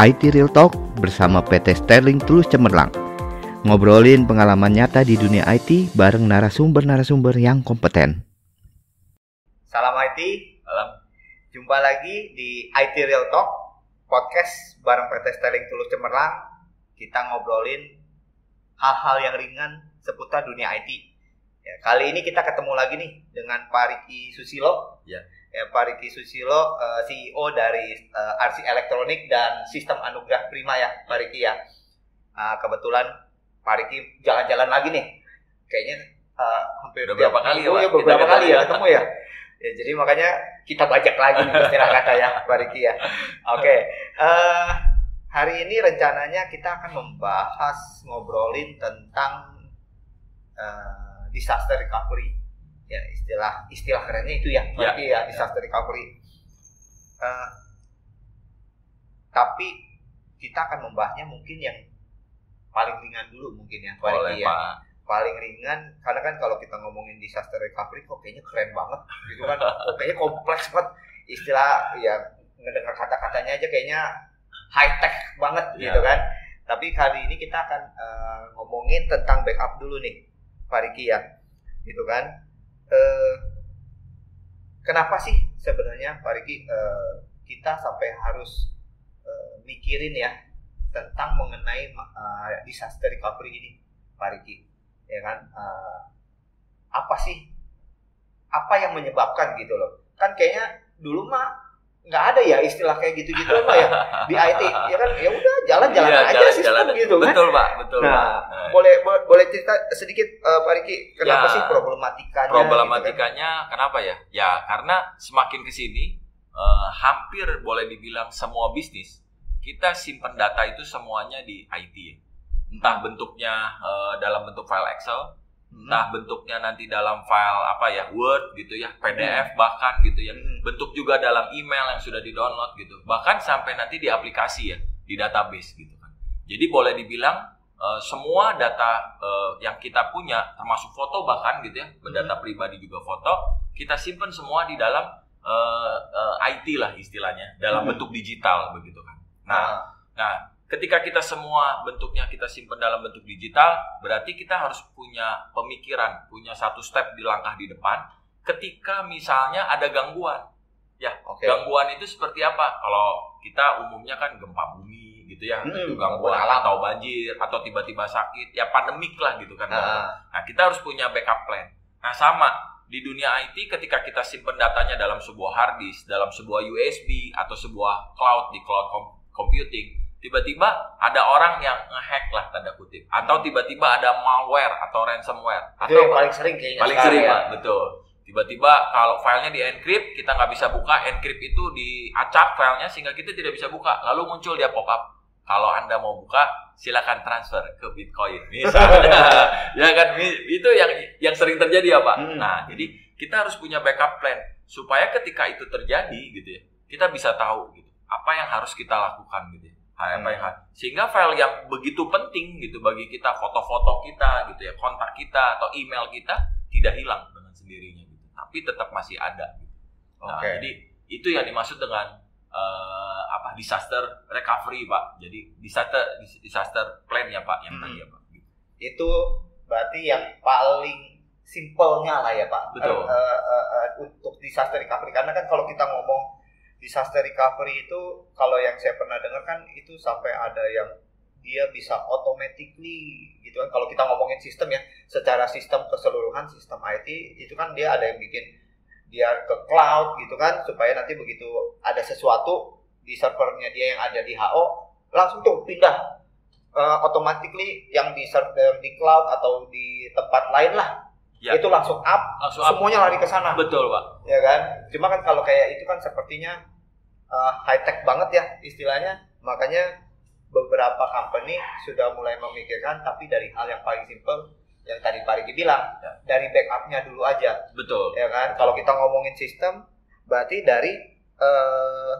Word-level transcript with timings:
IT 0.00 0.32
Real 0.32 0.48
Talk 0.48 0.72
bersama 0.96 1.44
PT 1.44 1.84
Sterling 1.84 2.24
Tulus 2.24 2.48
Cemerlang. 2.48 2.88
Ngobrolin 3.68 4.24
pengalaman 4.24 4.72
nyata 4.72 5.04
di 5.04 5.12
dunia 5.12 5.44
IT 5.44 5.92
bareng 5.92 6.24
narasumber-narasumber 6.24 7.36
yang 7.36 7.60
kompeten. 7.60 8.24
Salam 9.68 9.92
IT. 9.92 10.20
Salam. 10.64 11.04
Jumpa 11.52 11.76
lagi 11.84 12.32
di 12.32 12.72
IT 12.72 12.96
Real 12.96 13.28
Talk 13.28 13.76
podcast 14.08 14.80
bareng 14.80 15.12
PT 15.12 15.36
Sterling 15.36 15.68
Tulus 15.68 15.92
Cemerlang. 15.92 16.48
Kita 16.96 17.20
ngobrolin 17.36 18.00
hal-hal 18.80 19.16
yang 19.20 19.36
ringan 19.36 19.84
seputar 20.00 20.48
dunia 20.48 20.72
IT. 20.80 20.88
Ya, 21.60 21.76
kali 21.84 22.08
ini 22.08 22.24
kita 22.24 22.40
ketemu 22.40 22.72
lagi 22.72 22.96
nih 22.96 23.20
dengan 23.36 23.68
Pak 23.68 24.08
Riki 24.08 24.32
Susilo. 24.32 25.04
Ya 25.04 25.20
ya 25.50 25.66
Pak 25.70 25.82
Riki 25.86 26.08
Susilo 26.10 26.50
uh, 26.54 26.66
eh, 26.78 27.00
CEO 27.10 27.44
dari 27.52 28.10
uh, 28.14 28.34
eh, 28.38 28.46
RC 28.50 28.62
Elektronik 28.62 29.26
dan 29.26 29.66
Sistem 29.66 29.98
Anugerah 29.98 30.46
Prima 30.46 30.78
ya 30.78 30.88
Pak 31.10 31.18
Riki 31.18 31.42
ya. 31.42 31.58
Uh, 32.34 32.54
kebetulan 32.62 33.06
Pak 33.66 33.74
Riki 33.84 34.22
jalan-jalan 34.22 34.68
lagi 34.70 34.88
nih. 34.94 35.06
Kayaknya 35.66 35.96
uh, 36.38 36.62
hampir 36.86 37.06
Udah 37.06 37.18
berapa 37.18 37.40
kali 37.42 37.60
ya, 37.66 37.70
ya 37.74 37.88
beberapa 37.90 38.26
kali 38.26 38.46
ya 38.50 38.58
ketemu 38.66 38.86
ya? 38.86 39.02
Ya 39.60 39.70
jadi 39.76 39.90
makanya 39.92 40.30
kita 40.64 40.84
bajak 40.88 41.16
lagi 41.20 41.40
nih 41.44 41.54
istilah 41.68 41.90
kata 42.00 42.12
ya 42.16 42.28
Pak 42.46 42.56
Riki 42.66 42.80
ya. 42.86 42.94
Oke 42.96 43.60
okay. 43.60 43.78
uh, 44.22 44.70
hari 45.34 45.66
ini 45.66 45.82
rencananya 45.82 46.46
kita 46.48 46.78
akan 46.78 46.94
membahas 46.94 48.06
ngobrolin 48.06 48.78
tentang 48.78 49.66
uh, 50.54 51.26
disaster 51.34 51.76
recovery 51.76 52.39
ya 52.90 53.00
istilah 53.14 53.52
istilah 53.70 54.02
kerennya 54.02 54.34
itu 54.42 54.50
ya. 54.50 54.66
Ya, 54.74 54.92
ya 54.98 55.18
disaster 55.30 55.62
recovery. 55.62 56.18
Uh, 57.22 57.48
tapi 59.30 59.86
kita 60.42 60.58
akan 60.58 60.90
membahasnya 60.90 61.30
mungkin 61.30 61.62
yang 61.62 61.78
paling 62.74 62.98
ringan 62.98 63.30
dulu 63.30 63.62
mungkin 63.62 63.78
ya 63.82 63.94
Boleh, 63.98 64.38
ya. 64.40 64.46
Pak. 64.46 64.74
paling 65.06 65.36
ringan 65.42 65.90
karena 66.06 66.20
kan 66.22 66.34
kalau 66.38 66.54
kita 66.62 66.78
ngomongin 66.78 67.18
disaster 67.18 67.58
recovery 67.58 68.06
kok 68.06 68.18
kayaknya 68.22 68.42
keren 68.46 68.70
banget 68.74 69.00
gitu 69.30 69.42
kan. 69.46 69.58
Kok 69.58 69.94
kayaknya 69.98 70.16
kompleks 70.18 70.66
banget. 70.74 70.90
Istilah 71.30 71.94
ya 72.02 72.14
ngedengar 72.58 72.94
kata-katanya 72.98 73.54
aja 73.54 73.66
kayaknya 73.70 74.00
high 74.70 74.94
tech 74.98 75.14
banget 75.38 75.66
ya. 75.78 75.90
gitu 75.90 76.00
kan. 76.02 76.18
Tapi 76.66 76.94
kali 76.94 77.26
ini 77.26 77.34
kita 77.38 77.58
akan 77.58 77.82
uh, 77.98 78.42
ngomongin 78.54 79.06
tentang 79.10 79.42
backup 79.42 79.78
dulu 79.82 79.98
nih 79.98 80.26
Pak 80.70 80.80
Riki 80.90 81.10
ya 81.10 81.18
gitu 81.82 82.02
kan 82.06 82.49
eh, 82.90 83.34
kenapa 84.84 85.16
sih 85.22 85.34
sebenarnya 85.62 86.20
Pak 86.20 86.32
Riki 86.42 86.66
eh, 86.66 87.12
kita 87.46 87.78
sampai 87.78 88.14
harus 88.26 88.74
eh, 89.24 89.62
mikirin 89.64 90.14
ya 90.14 90.50
tentang 90.90 91.38
mengenai 91.38 91.94
uh, 91.94 92.50
disaster 92.66 93.06
recovery 93.10 93.54
ini 93.54 93.70
Pak 94.18 94.28
Riki? 94.34 94.66
Ya 95.06 95.22
kan? 95.22 95.38
Uh, 95.54 96.00
apa 96.90 97.16
sih? 97.22 97.46
Apa 98.50 98.82
yang 98.82 98.98
menyebabkan 98.98 99.54
gitu 99.62 99.78
loh? 99.78 100.02
Kan 100.18 100.34
kayaknya 100.34 100.82
dulu 100.98 101.30
mah 101.30 101.59
nggak 102.00 102.24
ada 102.34 102.40
ya 102.42 102.58
istilah 102.64 102.96
kayak 102.96 103.14
gitu-gitu 103.22 103.52
apa 103.52 103.74
ya? 103.76 103.88
Di 104.26 104.34
IT 104.34 104.62
ya 104.66 104.96
kan? 104.96 105.10
Ya 105.20 105.30
udah 105.30 105.54
jalan-jalan 105.68 106.10
iya, 106.10 106.20
aja 106.26 106.34
jalan, 106.40 106.52
sistem 106.56 106.74
jalan. 106.74 106.96
gitu 106.96 107.14
kan. 107.20 107.32
Betul 107.32 107.46
pak. 107.52 107.68
Betul 107.84 108.00
nah 108.02 108.10
pak. 108.10 108.68
boleh 108.72 108.92
boleh 109.04 109.44
cerita 109.52 109.72
sedikit 109.94 110.26
uh, 110.42 110.64
Pak 110.64 110.72
Riki 110.80 110.96
kenapa 111.14 111.46
ya, 111.46 111.54
sih 111.54 111.62
problematikanya 111.68 112.50
problematikanya 112.50 113.50
gitu 113.50 113.66
kan? 113.66 113.70
kenapa 113.76 113.98
ya? 114.00 114.16
Ya 114.32 114.50
karena 114.66 114.96
semakin 115.20 115.60
ke 115.62 115.72
sini 115.72 116.04
uh, 116.56 116.88
hampir 116.90 117.46
boleh 117.62 117.86
dibilang 117.86 118.32
semua 118.32 118.72
bisnis 118.72 119.20
kita 119.60 119.92
simpan 119.92 120.34
data 120.40 120.64
itu 120.64 120.80
semuanya 120.82 121.44
di 121.44 121.68
IT 121.68 121.94
ya. 121.94 122.16
Entah 122.70 123.02
bentuknya 123.02 123.76
uh, 123.82 124.14
dalam 124.22 124.48
bentuk 124.48 124.64
file 124.64 124.88
Excel 124.96 125.39
Hmm. 125.70 125.86
Nah 125.86 126.10
bentuknya 126.10 126.58
nanti 126.58 126.90
dalam 126.90 127.22
file 127.24 127.62
apa 127.62 127.86
ya 127.94 128.04
Word 128.10 128.58
gitu 128.58 128.74
ya, 128.74 128.90
PDF 128.98 129.54
hmm. 129.54 129.58
bahkan 129.58 130.02
gitu 130.02 130.20
ya, 130.20 130.34
hmm. 130.34 130.66
bentuk 130.66 130.90
juga 130.92 131.22
dalam 131.22 131.46
email 131.54 131.94
yang 131.96 132.00
sudah 132.02 132.18
di 132.18 132.34
download 132.34 132.74
gitu, 132.74 132.98
bahkan 133.06 133.38
sampai 133.38 133.78
nanti 133.78 134.02
di 134.02 134.10
aplikasi 134.10 134.74
ya, 134.74 134.78
di 135.06 135.14
database 135.14 135.78
gitu 135.78 135.94
kan. 136.02 136.10
Jadi 136.50 136.64
boleh 136.66 136.98
dibilang 136.98 137.38
uh, 137.78 138.02
semua 138.02 138.58
data 138.58 139.16
uh, 139.22 139.54
yang 139.62 139.78
kita 139.78 140.10
punya, 140.10 140.42
termasuk 140.58 140.90
foto 140.90 141.22
bahkan 141.22 141.62
gitu 141.62 141.78
ya, 141.78 141.86
data 142.02 142.34
hmm. 142.34 142.42
pribadi 142.42 142.82
juga 142.82 142.98
foto, 143.06 143.62
kita 143.72 143.94
simpan 143.94 144.34
semua 144.34 144.66
di 144.66 144.74
dalam 144.74 145.06
uh, 145.46 145.96
uh, 146.02 146.34
IT 146.50 146.66
lah 146.82 146.98
istilahnya, 146.98 147.62
dalam 147.62 147.86
hmm. 147.86 147.94
bentuk 147.94 148.10
digital 148.10 148.74
begitu 148.74 148.98
kan. 149.06 149.16
Nah, 149.46 149.54
ah. 149.54 149.78
nah 150.18 150.34
ketika 150.70 151.02
kita 151.02 151.18
semua 151.18 151.82
bentuknya 151.82 152.30
kita 152.30 152.46
simpan 152.46 152.78
dalam 152.78 153.02
bentuk 153.02 153.26
digital, 153.26 153.74
berarti 153.98 154.38
kita 154.38 154.54
harus 154.54 154.78
punya 154.94 155.50
pemikiran, 155.50 156.30
punya 156.30 156.54
satu 156.54 156.78
step 156.78 157.18
di 157.18 157.26
langkah 157.26 157.58
di 157.58 157.66
depan. 157.66 158.06
Ketika 158.46 159.02
misalnya 159.04 159.66
ada 159.66 159.90
gangguan, 159.90 160.46
ya 161.02 161.10
okay. 161.26 161.50
gangguan 161.50 161.90
itu 161.98 162.06
seperti 162.06 162.46
apa? 162.46 162.78
Kalau 162.78 163.34
kita 163.42 163.82
umumnya 163.82 164.14
kan 164.14 164.38
gempa 164.38 164.78
bumi 164.78 165.26
gitu 165.26 165.50
ya, 165.50 165.58
hmm, 165.58 165.74
itu 165.74 165.92
gangguan 165.98 166.38
alam 166.38 166.62
atau 166.62 166.78
banjir 166.78 167.34
atau 167.34 167.58
tiba-tiba 167.66 168.06
sakit, 168.06 168.54
ya 168.54 168.70
pandemik 168.70 169.18
lah 169.18 169.42
gitu 169.42 169.58
kan. 169.58 169.66
Nah. 169.66 170.06
nah 170.30 170.42
kita 170.46 170.70
harus 170.70 170.78
punya 170.86 171.10
backup 171.10 171.50
plan. 171.50 171.66
Nah 171.98 172.14
sama 172.14 172.48
di 172.86 173.02
dunia 173.02 173.42
IT 173.42 173.70
ketika 173.70 174.02
kita 174.06 174.22
simpan 174.22 174.54
datanya 174.54 174.94
dalam 174.94 175.18
sebuah 175.18 175.50
hard 175.50 175.74
disk, 175.82 176.06
dalam 176.06 176.30
sebuah 176.30 176.62
USB 176.62 177.34
atau 177.34 177.58
sebuah 177.58 178.14
cloud 178.14 178.54
di 178.54 178.58
cloud 178.66 178.86
computing, 179.30 180.09
tiba-tiba 180.20 180.68
ada 181.00 181.20
orang 181.24 181.58
yang 181.64 181.76
ngehack 181.88 182.28
lah 182.32 182.48
tanda 182.52 182.72
kutip. 182.76 183.04
Atau 183.08 183.40
tiba-tiba 183.40 184.00
ada 184.00 184.20
malware 184.20 184.76
atau 184.88 185.04
ransomware. 185.08 185.76
Itu 185.88 185.96
atau 185.96 186.12
paling 186.12 186.32
sering 186.32 186.56
kayaknya 186.60 186.82
paling 186.84 186.98
sering 187.00 187.24
ya. 187.24 187.38
betul. 187.52 188.04
Tiba-tiba 188.24 188.72
kalau 188.94 189.18
filenya 189.24 189.50
di 189.50 189.60
encrypt 189.64 190.14
kita 190.14 190.30
nggak 190.36 190.50
bisa 190.54 190.70
buka 190.70 190.94
encrypt 191.10 191.42
itu 191.42 191.62
diacak 191.74 192.54
filenya 192.54 192.86
sehingga 192.86 193.12
kita 193.16 193.34
tidak 193.34 193.56
bisa 193.56 193.66
buka. 193.66 193.98
Lalu 194.06 194.36
muncul 194.36 194.54
dia 194.54 194.70
pop 194.70 194.86
up 194.86 195.18
kalau 195.42 195.72
anda 195.74 195.98
mau 195.98 196.14
buka 196.20 196.46
silakan 196.78 197.26
transfer 197.26 197.64
ke 197.80 197.86
bitcoin. 197.96 198.44
Misalnya. 198.52 199.18
Ya 199.80 199.86
kan? 199.94 200.18
Itu 200.46 200.68
yang 200.74 200.90
yang 201.22 201.34
sering 201.34 201.56
terjadi 201.56 201.96
ya 201.96 202.00
pak. 202.02 202.16
Hmm. 202.18 202.36
nah 202.36 202.66
jadi 202.66 202.90
kita 203.20 203.44
harus 203.44 203.60
punya 203.60 203.84
backup 203.84 204.16
plan 204.16 204.40
supaya 204.64 205.12
ketika 205.12 205.44
itu 205.44 205.68
terjadi 205.68 206.20
gitu 206.32 206.48
ya 206.56 206.62
kita 206.88 207.12
bisa 207.12 207.36
tahu 207.36 207.68
gitu 207.76 207.90
apa 208.08 208.30
yang 208.32 208.48
harus 208.48 208.72
kita 208.72 208.96
lakukan 208.96 209.52
gitu 209.58 209.68
ya 209.68 209.69
Hmm. 210.00 210.24
Sehingga 210.72 211.12
file 211.12 211.36
yang 211.36 211.68
begitu 211.68 212.08
penting 212.08 212.56
gitu 212.56 212.80
bagi 212.80 213.04
kita, 213.12 213.36
foto-foto 213.36 214.00
kita 214.08 214.48
gitu 214.48 214.64
ya, 214.64 214.72
kontak 214.80 215.12
kita 215.12 215.60
atau 215.60 215.68
email 215.76 216.08
kita 216.08 216.32
tidak 216.72 216.96
hilang 216.96 217.28
dengan 217.36 217.52
sendirinya 217.52 218.04
gitu. 218.08 218.26
Tapi 218.32 218.56
tetap 218.64 218.88
masih 218.96 219.20
ada 219.20 219.60
gitu. 219.60 219.76
Nah, 220.24 220.40
okay. 220.40 220.56
jadi 220.56 220.70
itu 221.12 221.28
yang 221.36 221.44
dimaksud 221.44 221.76
dengan 221.76 222.16
uh, 222.48 223.22
apa 223.28 223.52
disaster 223.60 224.24
recovery, 224.32 224.88
Pak. 224.88 225.20
Jadi 225.20 225.52
disaster 225.60 226.00
disaster 226.40 227.04
plan 227.04 227.28
ya, 227.28 227.44
Pak, 227.44 227.68
yang 227.68 227.76
hmm. 227.76 227.84
tadi 227.84 227.96
ya, 228.00 228.06
Pak. 228.08 228.20
Gitu. 228.32 228.48
Itu 228.80 229.10
berarti 229.68 230.00
yang 230.00 230.24
paling 230.40 231.20
simpelnya 231.44 232.24
lah 232.24 232.32
ya, 232.32 232.48
Pak. 232.48 232.72
Betul. 232.72 233.04
Uh, 233.04 233.38
uh, 233.44 233.66
uh, 233.76 233.88
untuk 234.00 234.40
disaster 234.40 234.80
recovery 234.80 235.12
karena 235.12 235.36
kan 235.36 235.44
kalau 235.44 235.68
kita 235.68 235.84
ngomong 235.84 236.39
disaster 236.80 237.20
recovery 237.20 237.84
itu 237.84 238.00
kalau 238.32 238.56
yang 238.56 238.74
saya 238.80 238.96
pernah 238.96 239.20
dengar 239.20 239.44
kan 239.44 239.62
itu 239.76 239.94
sampai 240.00 240.32
ada 240.32 240.64
yang 240.72 240.88
dia 241.40 241.68
bisa 241.72 241.96
automatically 242.08 243.32
gitu 243.44 243.60
kan. 243.60 243.68
Kalau 243.68 243.86
kita 243.88 244.02
ngomongin 244.04 244.40
sistem 244.40 244.72
ya 244.72 244.80
secara 245.08 245.44
sistem 245.44 245.84
keseluruhan 245.88 246.48
sistem 246.48 246.80
IT 246.84 247.08
itu 247.36 247.52
kan 247.52 247.76
dia 247.76 247.92
ada 247.92 248.08
yang 248.08 248.18
bikin 248.20 248.44
dia 249.10 249.28
ke 249.44 249.56
cloud 249.66 250.16
gitu 250.22 250.34
kan 250.38 250.62
supaya 250.64 250.94
nanti 250.94 251.18
begitu 251.18 251.46
ada 251.82 252.00
sesuatu 252.00 252.78
di 253.02 253.18
servernya 253.18 253.74
dia 253.74 253.96
yang 253.96 254.00
ada 254.00 254.22
di 254.22 254.38
HO 254.38 254.64
langsung 255.10 255.42
tuh 255.42 255.66
pindah 255.66 256.22
uh, 256.78 256.98
automatically 257.02 257.90
yang 257.90 258.14
di 258.14 258.22
server 258.30 258.78
di 258.78 258.94
cloud 258.94 259.26
atau 259.34 259.66
di 259.66 260.06
tempat 260.14 260.54
lain 260.54 260.78
lah 260.78 261.09
ya. 261.40 261.56
itu 261.56 261.66
langsung 261.72 261.98
up, 262.04 262.22
langsung 262.38 262.62
semuanya 262.62 263.02
up. 263.02 263.04
lari 263.08 263.16
ke 263.18 263.28
sana. 263.28 263.56
Betul, 263.56 263.88
Pak. 263.88 264.04
Ya 264.28 264.38
kan? 264.38 264.60
Cuma 264.92 265.08
kan 265.08 265.20
kalau 265.24 265.42
kayak 265.42 265.74
itu 265.74 265.84
kan 265.88 265.98
sepertinya 265.98 266.60
uh, 267.32 267.52
high 267.64 267.82
tech 267.82 268.04
banget 268.04 268.28
ya 268.36 268.44
istilahnya. 268.60 269.24
Makanya 269.40 270.04
beberapa 270.52 271.04
company 271.10 271.56
sudah 271.86 272.12
mulai 272.12 272.36
memikirkan 272.36 273.00
tapi 273.06 273.30
dari 273.30 273.48
hal 273.54 273.70
yang 273.70 273.82
paling 273.86 274.04
simple 274.04 274.50
yang 274.82 274.98
tadi 274.98 275.22
Pak 275.22 275.44
Riki 275.44 275.54
bilang 275.54 275.80
ya. 276.02 276.12
dari 276.26 276.50
backupnya 276.52 277.04
dulu 277.06 277.22
aja. 277.24 277.56
Betul. 277.72 278.16
Ya 278.18 278.28
kan? 278.28 278.54
Kalau 278.60 278.76
kita 278.76 278.90
ngomongin 278.92 279.34
sistem 279.38 279.86
berarti 280.26 280.62
dari 280.62 280.92
uh, 281.40 282.14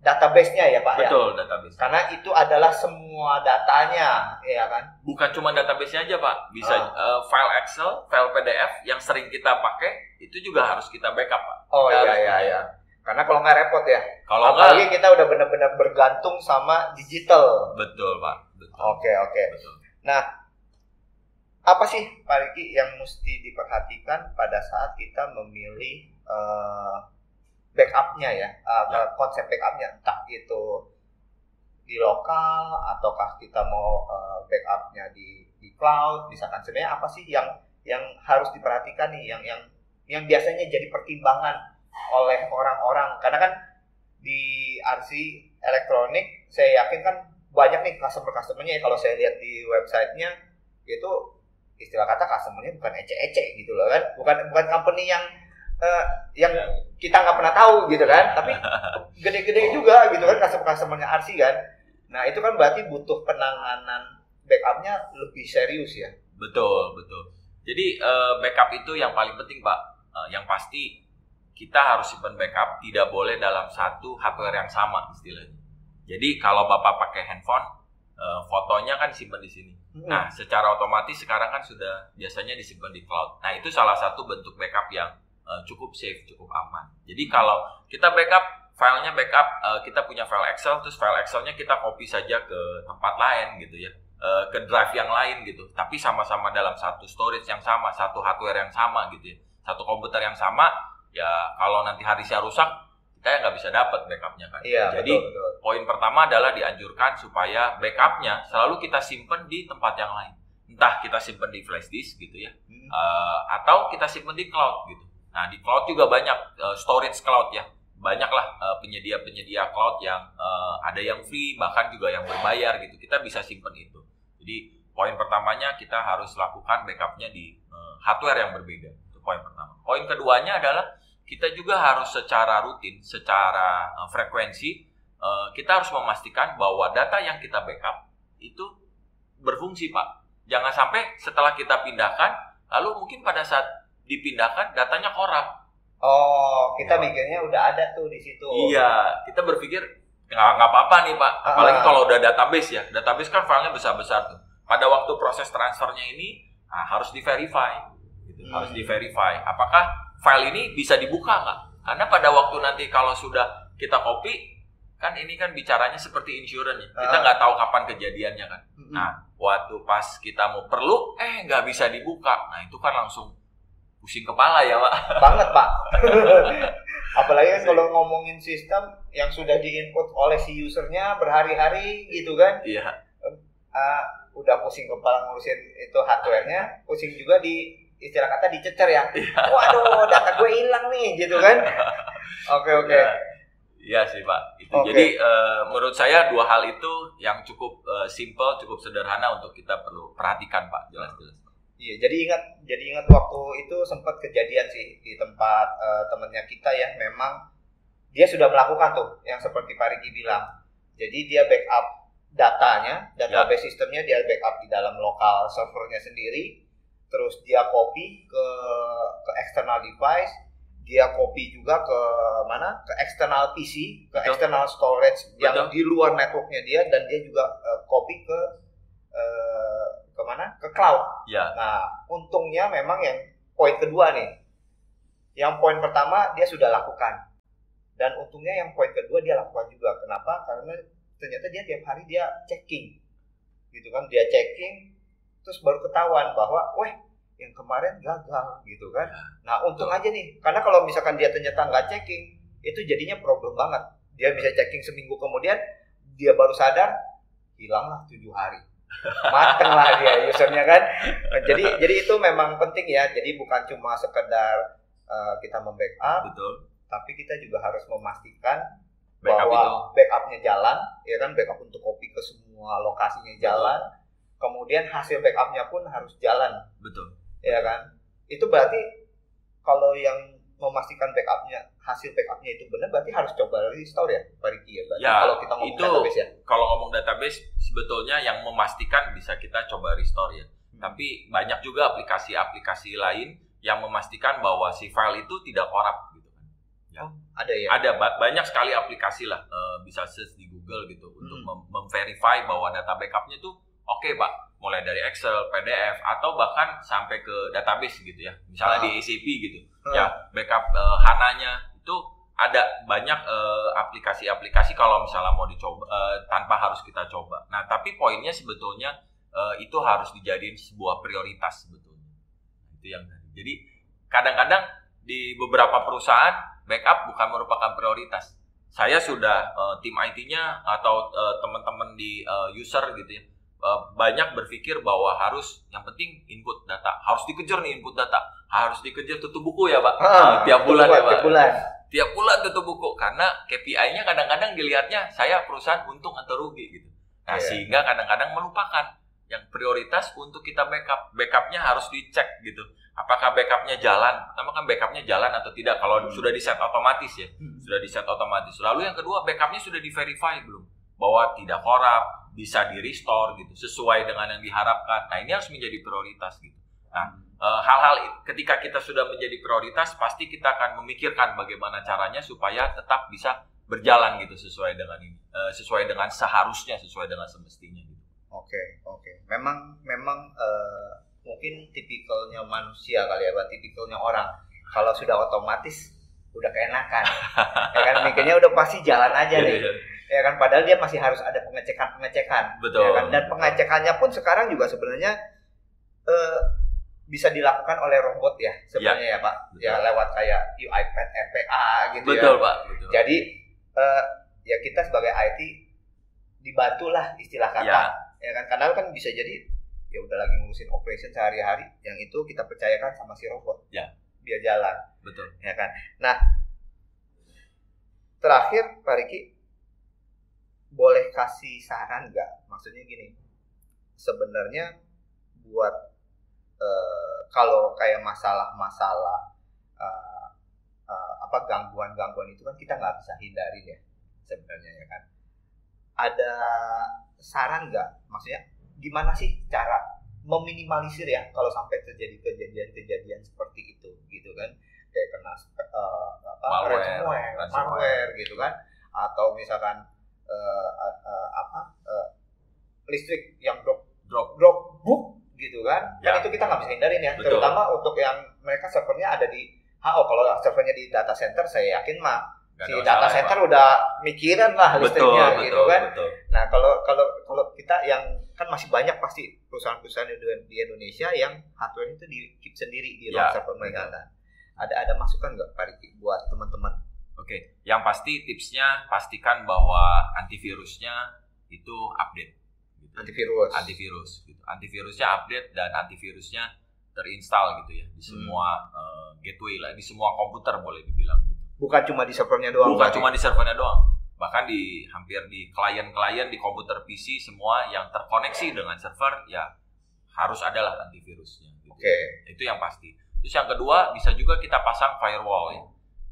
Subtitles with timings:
[0.00, 1.08] database-nya ya Pak ya?
[1.08, 1.44] Betul, ya?
[1.44, 1.76] database.
[1.76, 4.84] Karena itu adalah semua datanya, ya kan?
[5.04, 6.88] Bukan cuma database-nya aja Pak, bisa uh.
[6.96, 11.58] Uh, file Excel, file PDF yang sering kita pakai itu juga harus kita backup Pak.
[11.72, 12.60] Oh iya iya iya.
[13.00, 14.00] Karena kalau nggak repot ya.
[14.28, 17.72] Kalau Apalagi nggak, kita udah benar-benar bergantung sama digital.
[17.76, 18.36] betul pak.
[18.60, 18.76] Betul.
[18.76, 19.42] Oke oke.
[19.56, 19.74] betul.
[21.60, 26.96] Apa sih Pak Riki yang mesti diperhatikan pada saat kita memilih eh,
[27.76, 29.00] backupnya ya, eh, Ya.
[29.14, 30.62] konsep backupnya entah itu
[31.86, 36.62] di lokal ataukah kita mau eh, backupnya di di cloud, misalkan.
[36.64, 37.46] Sebenarnya apa sih yang
[37.84, 39.60] yang harus diperhatikan nih, yang yang
[40.10, 41.56] yang biasanya jadi pertimbangan
[42.14, 43.18] oleh orang-orang?
[43.22, 43.52] Karena kan
[44.20, 45.10] di RC
[45.60, 47.16] elektronik saya yakin kan
[47.52, 48.82] banyak nih customer-customernya ya.
[48.82, 50.30] Kalau saya lihat di websitenya
[50.86, 51.10] itu
[51.80, 54.02] istilah kata customernya bukan ece-ece gitu loh kan.
[54.18, 55.22] Bukan bukan company yang
[55.80, 56.04] eh,
[56.36, 56.64] yang Ya.
[57.00, 58.52] kita nggak pernah tahu gitu kan tapi
[59.24, 61.54] gede-gede juga gitu kan customer-customernya RC kan
[62.10, 66.10] nah itu kan berarti butuh penanganan backupnya lebih serius ya
[66.40, 67.36] Betul, betul.
[67.68, 69.76] Jadi eh, backup itu yang paling penting, Pak.
[70.08, 71.04] Eh, yang pasti
[71.52, 75.52] kita harus simpan backup tidak boleh dalam satu hardware yang sama istilahnya.
[76.08, 77.60] Jadi kalau Bapak pakai handphone,
[78.48, 79.72] fotonya kan simpan di sini.
[80.08, 83.44] Nah, secara otomatis sekarang kan sudah biasanya disimpan di cloud.
[83.44, 85.12] Nah, itu salah satu bentuk backup yang
[85.50, 86.86] eh, cukup safe, cukup aman.
[87.02, 87.58] Jadi kalau
[87.90, 88.44] kita backup
[88.78, 93.14] filenya backup, eh, kita punya file Excel, terus file Excelnya kita copy saja ke tempat
[93.18, 95.64] lain gitu ya, Eh, ke drive yang lain gitu.
[95.72, 100.20] Tapi sama-sama dalam satu storage yang sama, satu hardware yang sama gitu ya, satu komputer
[100.20, 100.68] yang sama.
[101.08, 101.24] Ya
[101.56, 102.68] kalau nanti harddisknya rusak,
[103.16, 104.60] kita nggak bisa dapat backupnya kan.
[104.60, 109.96] iya Jadi betul betul poin pertama adalah dianjurkan supaya backupnya selalu kita simpan di tempat
[109.96, 110.36] yang lain.
[110.68, 112.92] Entah kita simpan di flash disk gitu ya, Hmm.
[113.56, 115.04] atau kita simpan di cloud gitu.
[115.30, 117.64] Nah di cloud juga banyak eh, storage cloud ya,
[118.00, 122.96] banyaklah eh, penyedia-penyedia cloud yang eh, ada yang free bahkan juga yang berbayar gitu.
[122.98, 124.00] Kita bisa simpan itu.
[124.40, 128.90] Jadi poin pertamanya kita harus lakukan backupnya di eh, hardware yang berbeda.
[129.12, 129.78] Itu poin pertama.
[129.86, 130.98] Poin keduanya adalah
[131.30, 134.70] kita juga harus secara rutin, secara eh, frekuensi
[135.20, 138.10] eh, kita harus memastikan bahwa data yang kita backup
[138.40, 138.66] itu
[139.40, 140.20] berfungsi, Pak.
[140.50, 143.64] Jangan sampai setelah kita pindahkan, lalu mungkin pada saat
[144.10, 145.46] dipindahkan datanya korup.
[146.00, 147.00] oh kita Ya.
[147.00, 149.84] mikirnya udah ada tuh di situ Iya, kita berpikir
[150.26, 151.32] nggak apa-apa nih, Pak.
[151.44, 151.84] Apalagi Ah.
[151.84, 152.82] kalau udah database ya.
[152.88, 154.38] Database kan filenya besar-besar tuh.
[154.62, 157.82] Pada waktu proses transfernya ini nah, harus di-verify.
[158.24, 158.42] Gitu.
[158.42, 158.54] Hmm.
[158.54, 159.42] Harus di-verify.
[159.44, 161.58] Apakah file ini bisa dibuka nggak?
[161.82, 163.42] Karena pada waktu nanti kalau sudah
[163.74, 164.54] kita copy,
[164.96, 166.88] kan ini kan bicaranya seperti insurance ya.
[166.94, 167.20] Kita Ah.
[167.20, 168.60] nggak tahu kapan kejadiannya kan.
[168.78, 168.94] Mm-mm.
[168.94, 172.38] Nah, waktu pas kita mau perlu, eh nggak bisa dibuka.
[172.48, 173.34] Nah, itu kan langsung
[174.00, 174.94] pusing kepala ya, Pak.
[175.20, 175.68] banget pak
[177.20, 182.86] apalagi kan kalau ngomongin sistem yang sudah diinput oleh si usernya berhari-hari gitu kan Iya.
[183.70, 184.02] Ah,
[184.34, 189.04] udah pusing kepala ngurusin itu hardware-nya pusing juga di istilah kata dicecer ya
[189.52, 191.60] waduh data gue hilang nih gitu kan
[192.56, 193.10] oke oke Ya,
[193.80, 194.60] Iya sih Pak.
[194.60, 194.76] Itu.
[194.76, 194.92] Oke.
[194.92, 199.80] Jadi eh, menurut saya dua hal itu yang cukup eh, simple, cukup sederhana untuk kita
[199.80, 200.92] perlu perhatikan Pak.
[200.92, 201.39] Jelas-jelas.
[201.80, 206.68] Iya, jadi ingat jadi ingat waktu itu sempat kejadian sih di tempat eh, temennya kita
[206.76, 207.48] ya, memang
[208.12, 210.44] dia sudah melakukan tuh yang seperti Pak Riki bilang.
[211.00, 216.60] Jadi dia backup datanya, database sistemnya dia backup di dalam lokal servernya sendiri,
[217.08, 218.46] terus dia copy ke
[219.24, 220.36] ke external device,
[220.84, 222.00] dia copy juga ke
[222.44, 222.84] mana?
[222.84, 224.36] Ke external PC, ke Betul.
[224.36, 225.72] external storage yang Betul.
[225.72, 228.38] di luar networknya dia dan dia juga eh, copy ke
[229.16, 229.69] eh,
[230.20, 230.44] ke mana?
[230.60, 231.24] Ke cloud.
[231.24, 233.16] Ya, Nah, untungnya memang yang
[233.56, 234.36] poin kedua nih.
[235.32, 237.32] Yang poin pertama dia sudah lakukan.
[237.96, 239.96] Dan untungnya yang poin kedua dia lakukan juga.
[240.04, 240.44] Kenapa?
[240.44, 240.76] Karena
[241.16, 243.00] ternyata dia tiap hari dia checking.
[243.72, 244.92] Gitu kan, dia checking
[245.40, 246.92] terus baru ketahuan bahwa weh
[247.40, 249.08] yang kemarin gagal gitu kan.
[249.48, 250.36] Nah, untung aja nih.
[250.44, 253.80] Karena kalau misalkan dia ternyata nggak checking, itu jadinya problem banget.
[254.20, 255.56] Dia bisa checking seminggu kemudian
[256.20, 256.92] dia baru sadar
[257.56, 258.60] hilanglah tujuh hari
[259.34, 260.82] mateng lah dia usernya kan.
[261.46, 263.08] Jadi jadi itu memang penting ya.
[263.10, 266.66] Jadi bukan cuma sekedar uh, kita membackup betul.
[266.90, 268.58] tapi kita juga harus memastikan
[269.20, 269.76] Backup bahwa itu.
[270.00, 271.30] backupnya jalan ya kan?
[271.36, 273.80] Backup untuk copy ke semua lokasinya jalan.
[274.40, 276.64] Kemudian hasil backupnya pun harus jalan.
[276.80, 277.14] Betul.
[277.40, 277.96] ya kan?
[278.28, 278.80] Itu berarti
[279.60, 284.72] kalau yang memastikan backupnya hasil backupnya itu benar berarti harus coba restore ya Pak Riki
[284.74, 289.34] ya Ya, kalau kita ngomong itu database ya Kalau ngomong database, sebetulnya yang memastikan bisa
[289.34, 290.44] kita coba restore ya.
[290.44, 290.80] Hmm.
[290.82, 293.28] Tapi banyak juga aplikasi-aplikasi lain
[293.60, 297.08] yang memastikan bahwa si file itu tidak korup gitu kan.
[297.34, 301.38] ada ya Ada ba- banyak sekali aplikasi lah eh, bisa search di Google gitu untuk
[301.38, 301.46] Hmm.
[301.46, 303.48] mem- memverify bahwa data backupnya itu
[303.82, 308.84] oke pak, mulai dari Excel, PDF atau bahkan sampai ke database gitu ya, misalnya Ah.
[308.84, 309.58] di ACP gitu.
[309.88, 309.96] Hmm.
[309.96, 311.96] Ya backup eh, HANA-nya itu
[312.36, 317.40] ada banyak eh, aplikasi-aplikasi kalau misalnya mau dicoba eh, tanpa harus kita coba.
[317.48, 319.00] Nah, tapi poinnya sebetulnya
[319.32, 322.12] eh, itu harus dijadiin sebuah prioritas sebetulnya.
[322.76, 323.52] Itu yang jadi
[324.12, 324.62] kadang-kadang
[325.00, 328.36] di beberapa perusahaan backup bukan merupakan prioritas.
[328.70, 333.29] Saya sudah uh, tim IT-nya atau uh, teman-teman di uh, user gitu ya uh,
[333.92, 338.16] banyak berpikir bahwa harus yang penting input data harus dikejar nih input data
[338.48, 341.50] harus dikejar tutup buku ya pak Ah, tiap bulan ya pak Tiap bulan.
[341.90, 346.88] tiap bulan tutup buku karena KPI-nya kadang-kadang dilihatnya saya perusahaan untung atau rugi gitu.
[347.26, 347.46] Nah, Iya.
[347.46, 348.84] sehingga kadang-kadang melupakan
[349.26, 351.14] yang prioritas untuk kita backup.
[351.14, 352.62] Backupnya harus dicek gitu.
[352.94, 354.18] Apakah backupnya jalan?
[354.26, 355.78] Pertama kan backupnya jalan atau tidak.
[355.78, 356.10] Kalau Hmm.
[356.10, 357.26] sudah di set otomatis ya,
[357.60, 358.58] sudah di set otomatis.
[358.58, 360.62] Lalu yang kedua backupnya sudah di verify belum?
[360.98, 365.10] Bahwa tidak korup, bisa di restore gitu, sesuai dengan yang diharapkan.
[365.10, 366.56] Nah ini harus menjadi prioritas gitu.
[366.90, 367.06] Nah,
[367.40, 372.68] Eh, hal-hal i- ketika kita sudah menjadi prioritas pasti kita akan memikirkan bagaimana caranya supaya
[372.76, 373.32] tetap bisa
[373.64, 378.04] berjalan gitu sesuai dengan ini Eh, sesuai dengan seharusnya sesuai dengan semestinya gitu.
[378.28, 379.24] Oke, oke.
[379.24, 380.92] Memang memang eh,
[381.24, 384.28] mungkin tipikalnya manusia kali ya, tipikalnya orang.
[384.68, 385.96] Kalau sudah otomatis
[386.36, 387.04] udah keenakan.
[387.74, 389.64] ya kan mikirnya udah pasti jalan aja nih.
[390.10, 392.58] Ya kan padahal dia masih harus ada pengecekan-pengecekan.
[392.58, 392.82] Betul.
[392.82, 393.04] Ya kan?
[393.14, 395.14] Dan pengecekannya pun sekarang juga sebenarnya
[396.10, 396.38] eh,
[397.06, 399.54] bisa dilakukan oleh robot ya sebenarnya ya, Pak.
[399.54, 399.70] Betul.
[399.70, 402.22] Ya lewat kayak UiPath RPA gitu ya.
[402.26, 402.56] Betul pak.
[402.66, 402.90] Betul.
[402.90, 403.16] Jadi
[403.78, 404.02] eh,
[404.50, 405.40] ya kita sebagai IT
[406.42, 407.70] dibantulah istilah kata.
[407.70, 407.82] Ya.
[408.18, 409.46] Ya kan karena kan bisa jadi
[409.90, 413.62] ya udah lagi ngurusin operation sehari-hari yang itu kita percayakan sama si robot.
[413.70, 413.94] Ya.
[414.26, 415.32] Dia jalan, Betul.
[415.40, 415.72] ya kan.
[415.96, 416.12] Nah,
[418.20, 419.32] terakhir Pak Riki
[420.70, 422.46] boleh kasih saran nggak?
[422.46, 423.14] Maksudnya gini,
[423.98, 424.78] sebenarnya
[425.46, 425.74] buat
[426.62, 429.34] eh, kalau kayak masalah-masalah
[429.78, 430.26] eh,
[430.90, 433.78] eh, apa gangguan-gangguan itu kan kita nggak bisa hindarin ya
[434.26, 435.02] sebenarnya ya kan.
[435.98, 436.32] Ada
[437.18, 437.88] saran nggak?
[438.08, 438.40] Maksudnya
[438.80, 444.54] gimana sih cara meminimalisir ya kalau sampai terjadi kejadian-kejadian seperti itu gitu kan?
[444.94, 447.66] Kayak kena eh, apa, Malware, ransomware.
[447.74, 448.52] malware gitu kan?
[448.90, 449.86] Atau misalkan
[450.30, 450.68] eh,
[451.04, 452.06] eh, apa eh,
[452.86, 454.34] listrik yang drop Drop.
[454.42, 455.02] drop book
[455.38, 456.18] gitu kan kan Ya.
[456.18, 457.38] itu kita nggak bisa hindarin ya Betul.
[457.38, 462.02] terutama untuk yang mereka servernya ada di HO kalau servernya di data center saya yakin
[462.02, 462.18] mah
[462.60, 463.46] si data ya, center Pak.
[463.48, 463.68] udah
[464.04, 466.08] mikirin lah betul, listriknya betul, gitu kan betul.
[466.28, 468.02] nah kalau kalau kalau kita yang
[468.36, 470.10] kan masih banyak pasti perusahaan-perusahaan
[470.44, 474.04] di Indonesia yang hardware itu di keep sendiri di Ya, server mereka kan
[474.60, 476.76] ada ada masukan nggak Pak Riki buat teman-teman
[477.20, 481.20] Oke, yang pasti tipsnya pastikan bahwa antivirusnya
[481.52, 482.32] itu update.
[482.80, 482.96] Gitu.
[482.96, 484.42] antivirus Antivirus, gitu.
[484.48, 486.44] Antivirusnya update dan antivirusnya
[486.90, 491.38] terinstall gitu ya di semua eh, gateway lah, di semua komputer boleh dibilang gitu.
[491.60, 496.28] bukan cuma di servernya doang Bukan cuma di servernya doang, bahkan di hampir di klien-klien
[496.28, 499.46] di komputer PC semua yang terkoneksi dengan server ya
[500.10, 501.48] harus adalah antivirusnya.
[501.62, 501.70] Gitu.
[501.70, 501.96] oke
[502.26, 502.90] Itu yang pasti.
[503.22, 505.62] Terus yang kedua bisa juga kita pasang firewall ya.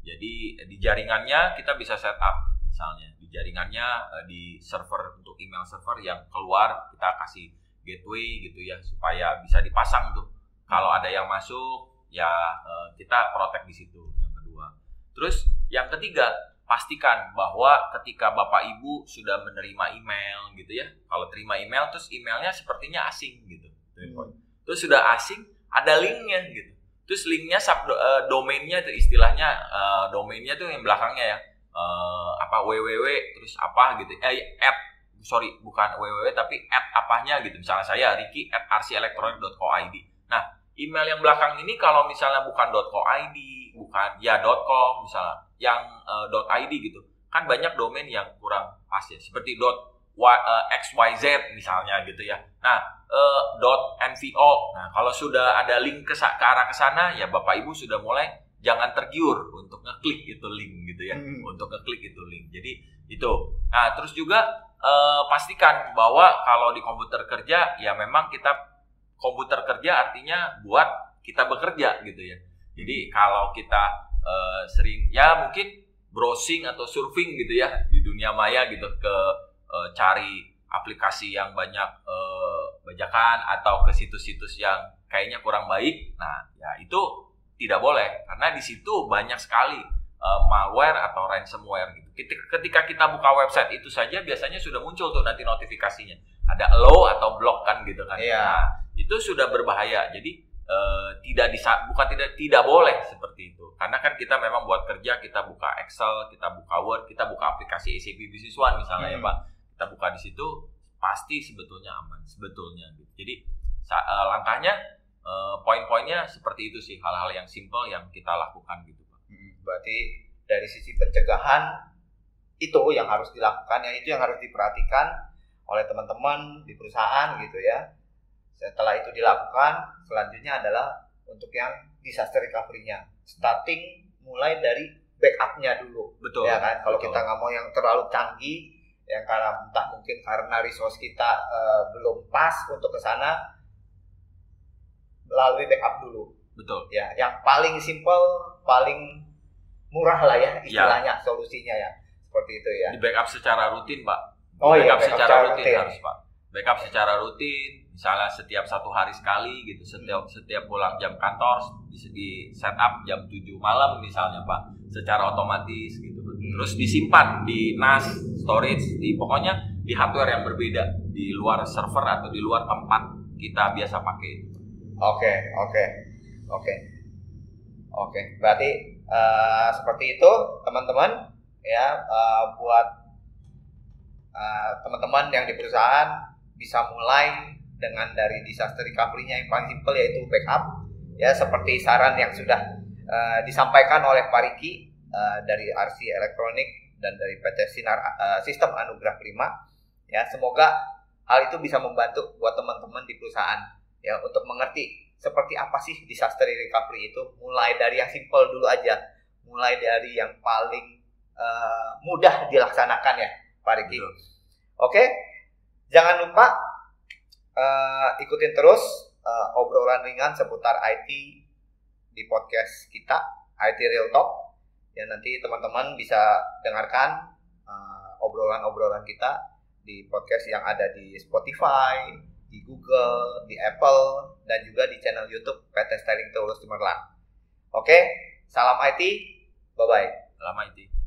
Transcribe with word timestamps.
Jadi 0.03 0.57
di 0.65 0.77
jaringannya 0.79 1.59
kita 1.59 1.75
bisa 1.75 1.99
setup 1.99 2.55
misalnya 2.65 3.11
di 3.19 3.27
jaringannya 3.27 3.87
eh, 4.15 4.23
di 4.29 4.41
server 4.63 5.19
untuk 5.19 5.35
email 5.37 5.67
server 5.67 5.99
yang 5.99 6.23
keluar 6.31 6.87
kita 6.95 7.09
kasih 7.25 7.51
gateway 7.83 8.47
gitu 8.47 8.63
ya 8.63 8.79
supaya 8.79 9.39
bisa 9.43 9.59
dipasang 9.59 10.15
tuh. 10.15 10.27
Kalau 10.69 10.93
ada 10.93 11.09
yang 11.11 11.27
masuk 11.27 12.07
ya 12.09 12.29
eh, 12.63 12.87
kita 12.95 13.35
protect 13.35 13.67
di 13.67 13.75
situ 13.75 14.03
yang 14.23 14.33
kedua. 14.33 14.71
Terus 15.13 15.45
yang 15.67 15.91
ketiga 15.91 16.31
pastikan 16.63 17.33
bahwa 17.33 17.89
ketika 17.97 18.29
bapak 18.29 18.61
ibu 18.77 19.01
sudah 19.09 19.41
menerima 19.43 19.99
email 19.99 20.53
gitu 20.55 20.79
ya. 20.79 20.87
Kalau 21.09 21.27
terima 21.27 21.59
email 21.59 21.91
terus 21.91 22.07
emailnya 22.13 22.53
sepertinya 22.55 23.09
asing 23.11 23.43
gitu. 23.49 23.67
Poin 24.15 24.31
terus 24.69 24.85
sudah 24.85 25.01
asing 25.17 25.41
ada 25.73 25.97
linknya 25.97 26.45
gitu 26.53 26.69
terus 27.09 27.25
linknya 27.25 27.57
sub 27.57 27.89
eh, 27.89 28.21
domainnya 28.29 28.85
tuh 28.85 28.93
istilahnya 28.93 29.49
eh, 29.49 30.05
domainnya 30.13 30.53
tuh 30.53 30.69
yang 30.69 30.85
belakangnya 30.85 31.25
ya. 31.33 31.37
Eh, 31.73 32.31
apa 32.37 32.61
www 32.61 33.05
terus 33.33 33.57
apa 33.57 33.97
gitu. 33.97 34.13
Eh 34.21 34.61
at 34.61 34.77
sorry 35.25 35.49
bukan 35.65 35.97
www 35.97 36.29
tapi 36.37 36.69
at 36.69 36.85
apanya 36.93 37.41
gitu. 37.41 37.57
Misalnya 37.57 37.81
saya 37.81 38.13
Ricky 38.13 38.53
at 38.53 38.69
rcelectronic.co.id 38.69 39.95
nah 40.29 40.45
email 40.77 41.09
yang 41.09 41.17
belakang 41.25 41.57
ini 41.57 41.73
kalau 41.81 42.05
misalnya 42.05 42.45
bukan 42.45 42.69
.co.id 42.69 43.37
bukan 43.73 44.09
ya 44.21 44.37
.com 44.45 45.01
misalnya 45.01 45.41
yang 45.57 45.81
eh, 46.05 46.29
.id 46.61 46.73
gitu. 46.77 47.01
Kan 47.33 47.49
banyak 47.49 47.73
domain 47.73 48.05
yang 48.05 48.29
kurang 48.37 48.69
pas 48.85 49.01
ya. 49.09 49.17
Seperti 49.17 49.57
XYZ 50.77 51.57
misalnya 51.57 52.05
gitu 52.05 52.21
ya. 52.21 52.37
Nah 52.61 52.98
.nvo. 53.09 54.51
Nah, 54.77 54.87
kalau 54.93 55.09
sudah 55.09 55.57
ada 55.65 55.81
link 55.81 56.05
ke, 56.05 56.13
ke 56.13 56.45
arah 56.45 56.69
ke 56.69 56.75
sana, 56.77 57.17
ya 57.17 57.25
Bapak 57.27 57.57
Ibu 57.65 57.73
sudah 57.73 57.97
mulai 57.97 58.29
jangan 58.61 58.91
tergiur 58.93 59.49
untuk 59.55 59.81
ngeklik 59.81 60.37
itu 60.37 60.47
link 60.51 60.93
gitu 60.93 61.03
ya, 61.09 61.15
Hmm. 61.17 61.41
untuk 61.47 61.71
ngeklik 61.73 62.13
itu 62.13 62.21
link. 62.29 62.53
Jadi 62.53 62.71
itu. 63.09 63.31
Nah, 63.73 63.97
terus 63.97 64.13
juga 64.13 64.45
eh, 64.79 65.21
pastikan 65.27 65.91
bahwa 65.91 66.23
kalau 66.47 66.71
di 66.71 66.79
komputer 66.79 67.27
kerja 67.27 67.75
ya 67.83 67.91
memang 67.99 68.31
kita 68.31 68.47
komputer 69.19 69.59
kerja 69.67 70.07
artinya 70.07 70.55
buat 70.63 70.87
kita 71.19 71.51
bekerja 71.51 71.99
gitu 72.07 72.21
ya. 72.23 72.37
Jadi 72.79 73.11
kalau 73.11 73.51
kita 73.51 73.83
eh, 74.23 74.63
sering 74.71 75.11
ya 75.11 75.47
mungkin 75.47 75.83
browsing 76.15 76.63
atau 76.65 76.87
surfing 76.87 77.35
gitu 77.43 77.59
ya 77.59 77.69
di 77.91 77.99
dunia 78.01 78.31
maya 78.31 78.71
gitu 78.71 78.87
ke 79.01 79.15
eh, 79.67 79.87
cari 79.97 80.47
aplikasi 80.69 81.35
yang 81.35 81.51
banyak 81.51 81.89
eh, 82.07 82.58
bajakan 82.89 83.37
atau 83.59 83.85
ke 83.85 83.91
situs-situs 83.93 84.57
yang 84.57 84.77
kayaknya 85.05 85.37
kurang 85.45 85.69
baik. 85.69 86.17
Nah, 86.17 86.49
ya 86.57 86.81
itu 86.81 86.97
tidak 87.61 87.79
boleh 87.83 88.25
karena 88.25 88.55
di 88.55 88.61
situ 88.63 89.05
banyak 89.05 89.37
sekali 89.37 89.77
eh, 90.19 90.41
malware 90.49 90.97
atau 91.11 91.29
ransomware 91.29 91.93
gitu. 91.93 92.09
Ketika, 92.51 92.83
kita 92.83 93.05
buka 93.15 93.29
website 93.45 93.79
itu 93.79 93.87
saja 93.87 94.19
biasanya 94.19 94.59
sudah 94.59 94.83
muncul 94.83 95.13
tuh 95.13 95.23
nanti 95.23 95.45
notifikasinya. 95.45 96.17
Ada 96.49 96.65
allow 96.75 97.07
atau 97.13 97.37
block 97.37 97.63
kan 97.63 97.85
gitu 97.85 98.03
kan. 98.09 98.17
Iya. 98.17 98.41
Nah, 98.41 98.65
itu 98.97 99.15
sudah 99.21 99.47
berbahaya. 99.47 100.09
Jadi 100.11 100.49
eh, 100.69 101.09
tidak 101.25 101.47
bisa 101.53 101.89
bukan 101.89 102.05
tidak 102.13 102.37
tidak 102.37 102.63
boleh 102.63 102.97
seperti 103.09 103.53
itu 103.53 103.65
karena 103.81 103.97
kan 103.97 104.13
kita 104.13 104.35
memang 104.37 104.69
buat 104.69 104.85
kerja 104.85 105.17
kita 105.17 105.41
buka 105.49 105.69
Excel 105.81 106.29
kita 106.29 106.51
buka 106.53 106.75
Word 106.85 107.03
kita 107.09 107.25
buka 107.25 107.57
aplikasi 107.57 107.97
SAP 107.97 108.29
Business 108.29 108.55
One 108.59 108.77
misalnya 108.77 109.09
ya 109.09 109.17
Hmm. 109.19 109.25
Pak 109.25 109.35
kita 109.75 109.85
buka 109.95 110.07
di 110.13 110.19
situ 110.19 110.47
pasti 110.99 111.39
sebetulnya 111.39 111.95
aman 111.95 112.19
sebetulnya 112.27 112.91
gitu. 112.99 113.11
jadi 113.23 113.33
eh, 113.89 114.25
langkahnya 114.35 114.73
eh, 115.23 115.55
poin-poinnya 115.63 116.27
seperti 116.27 116.69
itu 116.69 116.79
sih 116.83 116.95
hal-hal 116.99 117.31
yang 117.33 117.47
simple 117.47 117.87
yang 117.87 118.05
kita 118.11 118.31
lakukan 118.35 118.83
gitu 118.85 119.01
Pak 119.07 119.19
Hmm, 119.29 119.61
Berarti 119.61 119.97
dari 120.49 120.65
sisi 120.65 120.97
pencegahan 120.97 121.69
itu 122.59 122.81
yang 122.91 123.07
harus 123.07 123.29
dilakukan, 123.31 123.79
yang 123.85 123.95
itu 123.95 124.07
yang 124.11 124.19
harus 124.19 124.41
diperhatikan 124.41 125.07
oleh 125.69 125.85
teman-teman 125.85 126.65
di 126.65 126.73
perusahaan 126.73 127.37
gitu 127.39 127.61
ya. 127.61 127.93
Setelah 128.57 128.99
itu 128.99 129.13
dilakukan, 129.15 130.03
selanjutnya 130.09 130.59
adalah 130.59 131.07
untuk 131.29 131.53
yang 131.53 131.71
disaster 132.03 132.41
recovery-nya. 132.43 133.07
Starting 133.23 134.09
mulai 134.25 134.59
dari 134.59 134.91
backup-nya 135.21 135.79
dulu. 135.83 136.15
betul 136.19 136.47
ya 136.47 136.59
kan 136.63 136.79
kalau 136.83 136.95
betul. 136.95 137.11
kita 137.11 137.19
nggak 137.23 137.37
mau 137.39 137.51
yang 137.51 137.67
terlalu 137.75 138.03
canggih 138.07 138.71
yang 139.09 139.25
karena 139.25 139.57
entah 139.65 139.89
mungkin 139.89 140.21
karena 140.21 140.61
resource 140.61 141.01
kita 141.01 141.29
eh, 141.49 141.83
belum 141.97 142.29
pas 142.29 142.53
untuk 142.69 142.93
ke 142.93 142.99
sana 143.01 143.41
melalui 145.25 145.65
backup 145.65 146.05
dulu. 146.05 146.29
Betul. 146.53 146.85
Ya 146.93 147.09
yang 147.17 147.41
paling 147.41 147.81
simple 147.81 148.21
paling 148.61 149.25
murah 149.89 150.21
lah 150.21 150.37
ya 150.37 150.61
istilahnya 150.61 151.17
solusinya 151.25 151.73
ya. 151.73 151.89
Seperti 152.29 152.61
itu 152.61 152.71
ya. 152.85 152.89
Di 152.93 152.99
backup 153.01 153.25
secara 153.25 153.73
rutin 153.73 154.05
pak. 154.05 154.19
Oh 154.61 154.77
iya, 154.77 154.93
backup, 154.93 155.01
backup 155.01 155.09
secara 155.09 155.25
secara 155.25 155.45
rutin, 155.49 155.63
rutin. 155.65 155.79
harus 155.81 155.97
pak. 155.97 156.15
Backup 156.49 156.77
secara 156.85 157.13
rutin 157.17 157.69
misalnya 157.89 158.29
setiap 158.31 158.63
satu 158.63 158.89
hari 158.93 159.11
sekali 159.11 159.65
gitu 159.67 159.83
setiap 159.83 160.23
setiap 160.29 160.63
pulang 160.71 160.95
jam 161.01 161.17
kantor 161.19 161.59
di, 161.91 161.97
di 162.15 162.29
setup 162.55 163.03
jam 163.09 163.25
7 163.25 163.57
malam 163.57 163.97
misalnya 164.05 164.45
pak. 164.45 164.69
Secara 164.93 165.33
otomatis 165.33 165.97
gitu. 165.97 166.19
Hmm. 166.39 166.55
terus 166.55 166.71
disimpan 166.79 167.43
di 167.43 167.75
NAS 167.75 168.15
storage 168.49 168.97
di 168.97 169.13
pokoknya 169.13 169.77
di 169.85 169.93
hardware 169.93 170.33
yang 170.33 170.41
berbeda 170.41 171.05
di 171.13 171.29
luar 171.37 171.61
server 171.69 172.01
atau 172.01 172.33
di 172.33 172.41
luar 172.41 172.65
tempat 172.65 173.13
kita 173.37 173.77
biasa 173.77 174.01
pakai 174.01 174.49
Oke, 174.99 175.31
oke, 175.55 175.85
oke, 176.51 176.73
oke. 177.95 178.21
Berarti 178.43 178.99
eh, 178.99 179.69
seperti 179.71 180.19
itu, 180.19 180.31
teman-teman. 180.67 181.31
Ya, 181.63 182.03
eh, 182.03 182.43
buat 182.59 182.87
eh, 184.35 184.71
teman-teman 184.83 185.31
yang 185.31 185.47
di 185.47 185.55
perusahaan 185.55 186.35
bisa 186.59 186.83
mulai 186.91 187.55
dengan 187.79 188.11
dari 188.11 188.43
disaster 188.43 188.83
recovery-nya 188.83 189.39
yang 189.39 189.47
paling 189.47 189.71
simpel 189.71 189.95
yaitu 189.95 190.27
backup. 190.27 190.83
Ya, 191.15 191.31
seperti 191.31 191.79
saran 191.79 192.19
yang 192.19 192.35
sudah 192.35 192.59
eh, 193.07 193.39
disampaikan 193.47 194.03
oleh 194.03 194.27
Pak 194.27 194.41
Riki 194.51 194.91
eh, 194.91 195.37
dari 195.47 195.71
RC 195.71 196.11
Elektronik 196.11 196.67
dan 196.99 197.15
dari 197.15 197.39
PT 197.39 197.79
Sinar 197.79 197.99
eh, 197.99 198.39
Sistem 198.43 198.75
Anugerah 198.75 199.15
Prima. 199.17 199.47
Ya, 200.11 200.27
semoga 200.27 200.75
hal 201.25 201.47
itu 201.47 201.57
bisa 201.63 201.79
membantu 201.79 202.35
buat 202.37 202.53
teman-teman 202.57 203.05
di 203.07 203.15
perusahaan 203.17 203.61
ya 204.03 204.17
untuk 204.23 204.41
mengerti 204.47 205.09
seperti 205.19 205.53
apa 205.59 205.75
sih 205.79 205.95
disaster 206.05 206.47
recovery 206.47 207.11
itu. 207.11 207.21
Mulai 207.39 207.75
dari 207.79 207.99
yang 207.99 208.11
simple 208.11 208.51
dulu 208.51 208.67
aja. 208.67 208.99
Mulai 209.47 209.79
dari 209.79 210.15
yang 210.19 210.35
paling 210.43 210.99
eh, 211.35 211.89
mudah 212.03 212.51
dilaksanakan 212.51 213.15
ya 213.17 213.29
Pak 213.63 213.75
Riki. 213.85 213.99
Oke? 214.79 215.03
Jangan 215.89 216.27
lupa 216.27 216.45
eh, 217.55 218.09
ikutin 218.23 218.53
terus 218.55 218.81
eh, 219.23 219.47
obrolan 219.59 220.03
ringan 220.03 220.35
seputar 220.35 220.79
IT 220.83 221.09
di 222.13 222.23
podcast 222.27 222.91
kita 222.91 223.15
IT 223.59 223.79
Real 223.79 224.09
Talk 224.11 224.48
ya 224.93 225.05
nanti 225.09 225.37
teman-teman 225.41 225.97
bisa 225.97 226.17
dengarkan 226.65 227.33
eh, 227.65 228.25
obrolan-obrolan 228.25 229.05
kita 229.05 229.59
di 229.83 230.05
podcast 230.05 230.45
yang 230.49 230.61
ada 230.65 230.91
di 230.93 231.17
Spotify, 231.17 232.13
di 232.49 232.61
Google, 232.65 233.45
di 233.49 233.57
Apple, 233.57 234.37
dan 234.45 234.61
juga 234.65 234.89
di 234.89 234.97
channel 235.01 235.29
YouTube 235.29 235.69
PT 235.73 235.91
Styling 236.01 236.29
Tools 236.33 236.61
Cemerlang. 236.61 237.13
Oke, 237.73 237.97
salam 238.49 238.77
IT, 238.85 239.01
bye-bye. 239.77 240.29
lama 240.39 240.63
itu 240.71 240.98